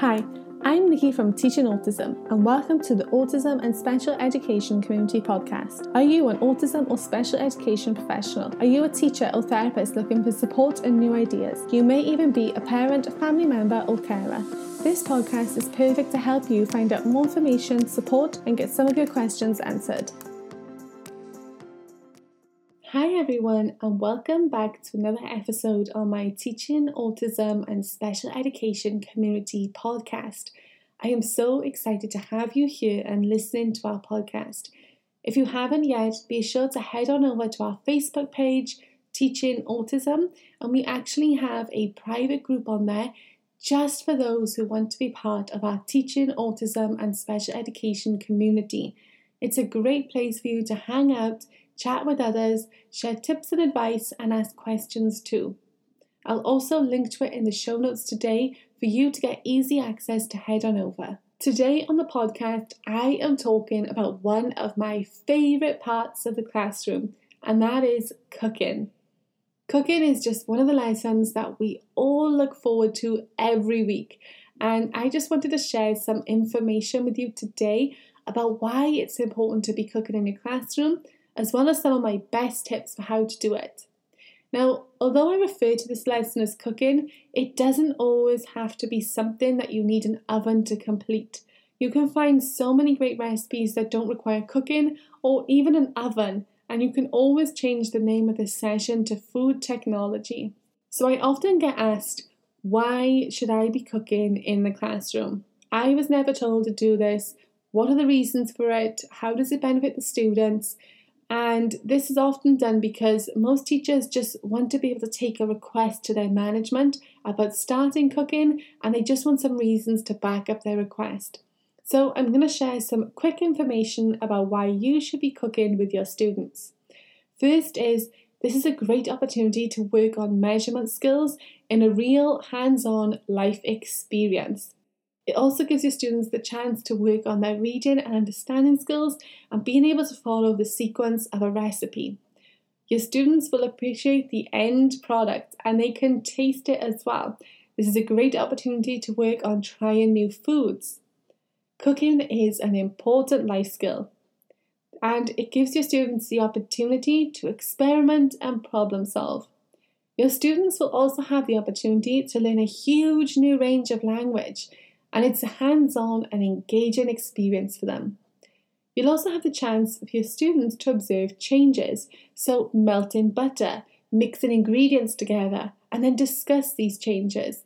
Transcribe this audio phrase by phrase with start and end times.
[0.00, 0.24] Hi,
[0.62, 5.94] I'm Nikki from Teaching Autism, and welcome to the Autism and Special Education Community Podcast.
[5.94, 8.50] Are you an autism or special education professional?
[8.60, 11.70] Are you a teacher or therapist looking for support and new ideas?
[11.70, 14.42] You may even be a parent, family member, or carer.
[14.82, 18.86] This podcast is perfect to help you find out more information, support, and get some
[18.86, 20.10] of your questions answered.
[22.92, 29.00] Hi, everyone, and welcome back to another episode on my Teaching Autism and Special Education
[29.00, 30.50] Community podcast.
[31.00, 34.70] I am so excited to have you here and listening to our podcast.
[35.22, 38.78] If you haven't yet, be sure to head on over to our Facebook page,
[39.12, 43.12] Teaching Autism, and we actually have a private group on there
[43.62, 48.18] just for those who want to be part of our Teaching Autism and Special Education
[48.18, 48.96] community.
[49.40, 51.44] It's a great place for you to hang out
[51.80, 55.56] chat with others, share tips and advice, and ask questions too.
[56.26, 59.80] I'll also link to it in the show notes today for you to get easy
[59.80, 61.18] access to head on over.
[61.38, 66.42] Today on the podcast, I am talking about one of my favourite parts of the
[66.42, 68.90] classroom, and that is cooking.
[69.66, 74.20] Cooking is just one of the lessons that we all look forward to every week,
[74.60, 79.64] and I just wanted to share some information with you today about why it's important
[79.64, 81.02] to be cooking in your classroom
[81.40, 83.86] as well as some of my best tips for how to do it.
[84.52, 89.00] Now, although I refer to this lesson as cooking, it doesn't always have to be
[89.00, 91.40] something that you need an oven to complete.
[91.78, 96.44] You can find so many great recipes that don't require cooking or even an oven,
[96.68, 100.52] and you can always change the name of this session to food technology.
[100.90, 102.28] So I often get asked,
[102.60, 105.44] why should I be cooking in the classroom?
[105.72, 107.34] I was never told to do this.
[107.70, 109.02] What are the reasons for it?
[109.10, 110.76] How does it benefit the students?
[111.30, 115.38] And this is often done because most teachers just want to be able to take
[115.38, 120.14] a request to their management about starting cooking and they just want some reasons to
[120.14, 121.38] back up their request.
[121.84, 125.92] So, I'm going to share some quick information about why you should be cooking with
[125.92, 126.72] your students.
[127.38, 128.10] First is
[128.42, 131.36] this is a great opportunity to work on measurement skills
[131.68, 134.74] in a real hands on life experience.
[135.26, 139.18] It also gives your students the chance to work on their reading and understanding skills
[139.50, 142.18] and being able to follow the sequence of a recipe.
[142.88, 147.38] Your students will appreciate the end product and they can taste it as well.
[147.76, 151.00] This is a great opportunity to work on trying new foods.
[151.78, 154.10] Cooking is an important life skill
[155.02, 159.46] and it gives your students the opportunity to experiment and problem solve.
[160.16, 164.68] Your students will also have the opportunity to learn a huge new range of language
[165.12, 168.18] and it's a hands on and engaging experience for them.
[168.94, 174.52] You'll also have the chance for your students to observe changes, so melting butter, mixing
[174.52, 177.64] ingredients together, and then discuss these changes.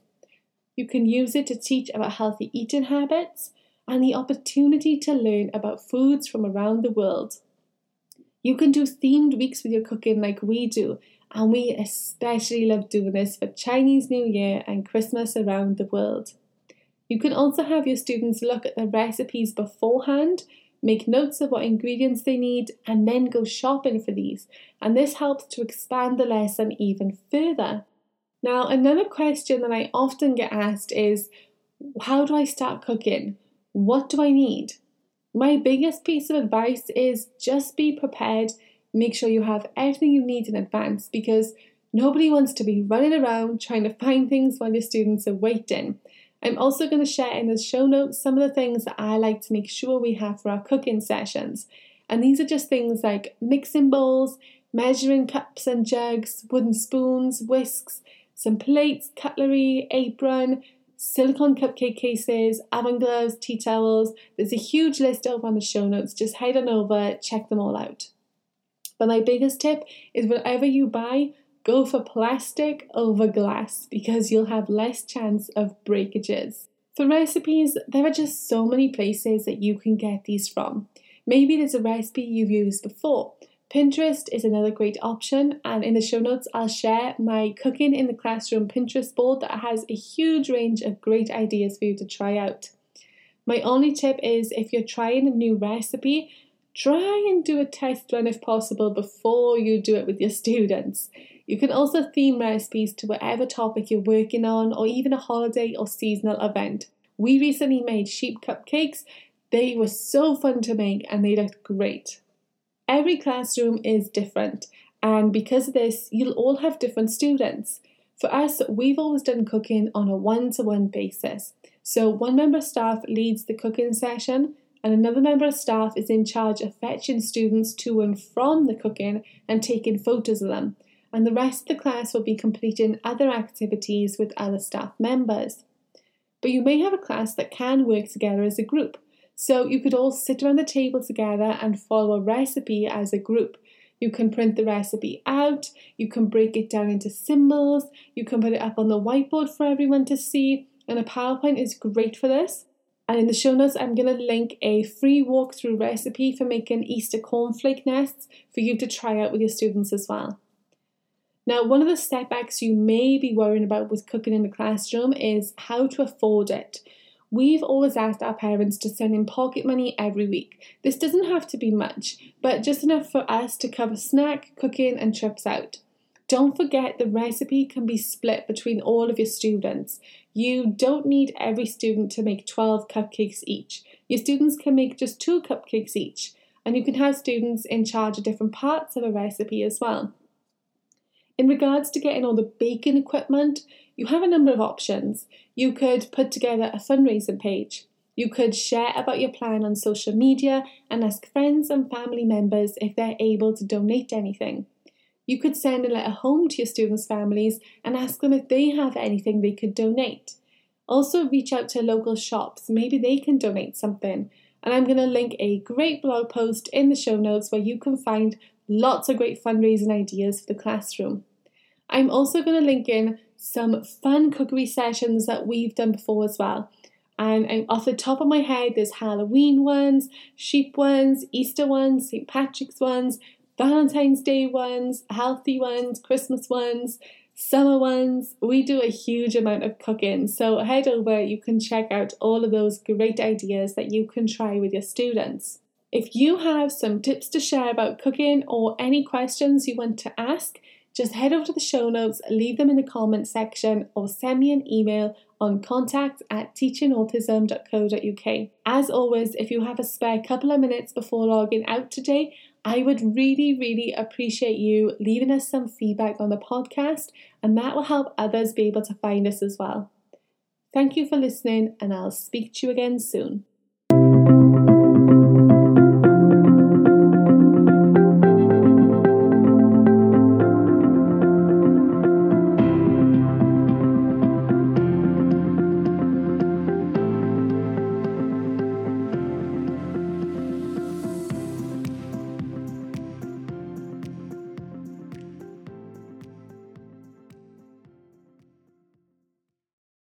[0.76, 3.52] You can use it to teach about healthy eating habits
[3.86, 7.34] and the opportunity to learn about foods from around the world.
[8.42, 10.98] You can do themed weeks with your cooking like we do,
[11.32, 16.32] and we especially love doing this for Chinese New Year and Christmas around the world.
[17.08, 20.44] You can also have your students look at the recipes beforehand,
[20.82, 24.48] make notes of what ingredients they need, and then go shopping for these.
[24.80, 27.84] And this helps to expand the lesson even further.
[28.42, 31.30] Now, another question that I often get asked is
[32.02, 33.36] how do I start cooking?
[33.72, 34.74] What do I need?
[35.34, 38.52] My biggest piece of advice is just be prepared.
[38.92, 41.54] Make sure you have everything you need in advance because
[41.92, 45.98] nobody wants to be running around trying to find things while your students are waiting.
[46.44, 49.16] I'm also going to share in the show notes some of the things that I
[49.16, 51.66] like to make sure we have for our cooking sessions.
[52.08, 54.38] And these are just things like mixing bowls,
[54.72, 58.02] measuring cups and jugs, wooden spoons, whisks,
[58.34, 60.62] some plates, cutlery, apron,
[60.96, 64.12] silicone cupcake cases, oven gloves, tea towels.
[64.36, 66.12] There's a huge list over on the show notes.
[66.12, 68.10] Just head on over, check them all out.
[68.98, 71.30] But my biggest tip is whatever you buy,
[71.64, 76.68] Go for plastic over glass because you'll have less chance of breakages.
[76.94, 80.88] For recipes, there are just so many places that you can get these from.
[81.26, 83.32] Maybe there's a recipe you've used before.
[83.74, 88.06] Pinterest is another great option, and in the show notes, I'll share my Cooking in
[88.06, 92.04] the Classroom Pinterest board that has a huge range of great ideas for you to
[92.04, 92.70] try out.
[93.46, 96.30] My only tip is if you're trying a new recipe,
[96.74, 101.08] try and do a test run if possible before you do it with your students.
[101.46, 105.74] You can also theme recipes to whatever topic you're working on or even a holiday
[105.78, 106.86] or seasonal event.
[107.18, 109.04] We recently made sheep cupcakes.
[109.50, 112.20] They were so fun to make and they looked great.
[112.88, 114.66] Every classroom is different,
[115.02, 117.80] and because of this, you'll all have different students.
[118.20, 121.54] For us, we've always done cooking on a one to one basis.
[121.82, 126.10] So, one member of staff leads the cooking session, and another member of staff is
[126.10, 130.76] in charge of fetching students to and from the cooking and taking photos of them.
[131.14, 135.62] And the rest of the class will be completing other activities with other staff members.
[136.42, 138.98] But you may have a class that can work together as a group.
[139.36, 143.18] So you could all sit around the table together and follow a recipe as a
[143.18, 143.56] group.
[144.00, 147.84] You can print the recipe out, you can break it down into symbols,
[148.16, 151.62] you can put it up on the whiteboard for everyone to see, and a PowerPoint
[151.62, 152.64] is great for this.
[153.08, 156.82] And in the show notes, I'm going to link a free walkthrough recipe for making
[156.84, 160.40] Easter cornflake nests for you to try out with your students as well.
[161.46, 165.12] Now, one of the setbacks you may be worrying about with cooking in the classroom
[165.12, 166.80] is how to afford it.
[167.30, 170.78] We've always asked our parents to send in pocket money every week.
[170.82, 174.96] This doesn't have to be much, but just enough for us to cover snack, cooking,
[174.98, 175.80] and trips out.
[176.28, 180.00] Don't forget the recipe can be split between all of your students.
[180.32, 183.82] You don't need every student to make 12 cupcakes each.
[184.08, 186.32] Your students can make just two cupcakes each,
[186.64, 190.14] and you can have students in charge of different parts of a recipe as well.
[191.36, 193.60] In regards to getting all the baking equipment,
[193.96, 195.26] you have a number of options.
[195.54, 197.86] You could put together a fundraising page.
[198.16, 202.74] You could share about your plan on social media and ask friends and family members
[202.80, 204.66] if they're able to donate anything.
[205.26, 208.70] You could send a letter home to your students' families and ask them if they
[208.70, 210.34] have anything they could donate.
[210.86, 214.30] Also, reach out to local shops, maybe they can donate something.
[214.62, 217.78] And I'm going to link a great blog post in the show notes where you
[217.78, 218.38] can find
[218.68, 221.24] lots of great fundraising ideas for the classroom.
[221.90, 226.38] I'm also going to link in some fun cookery sessions that we've done before as
[226.38, 226.70] well.
[227.18, 232.26] And off the top of my head, there's Halloween ones, sheep ones, Easter ones, St.
[232.26, 233.18] Patrick's ones,
[233.56, 236.98] Valentine's Day ones, healthy ones, Christmas ones,
[237.36, 238.34] summer ones.
[238.40, 242.44] We do a huge amount of cooking, so head over, you can check out all
[242.44, 245.60] of those great ideas that you can try with your students.
[245.94, 250.20] If you have some tips to share about cooking or any questions you want to
[250.20, 250.58] ask,
[250.92, 254.40] just head over to the show notes, leave them in the comment section, or send
[254.40, 258.48] me an email on contact at teachingautism.co.uk.
[258.66, 262.82] As always, if you have a spare couple of minutes before logging out today, I
[262.82, 267.84] would really, really appreciate you leaving us some feedback on the podcast, and that will
[267.84, 269.92] help others be able to find us as well.
[270.72, 273.44] Thank you for listening, and I'll speak to you again soon.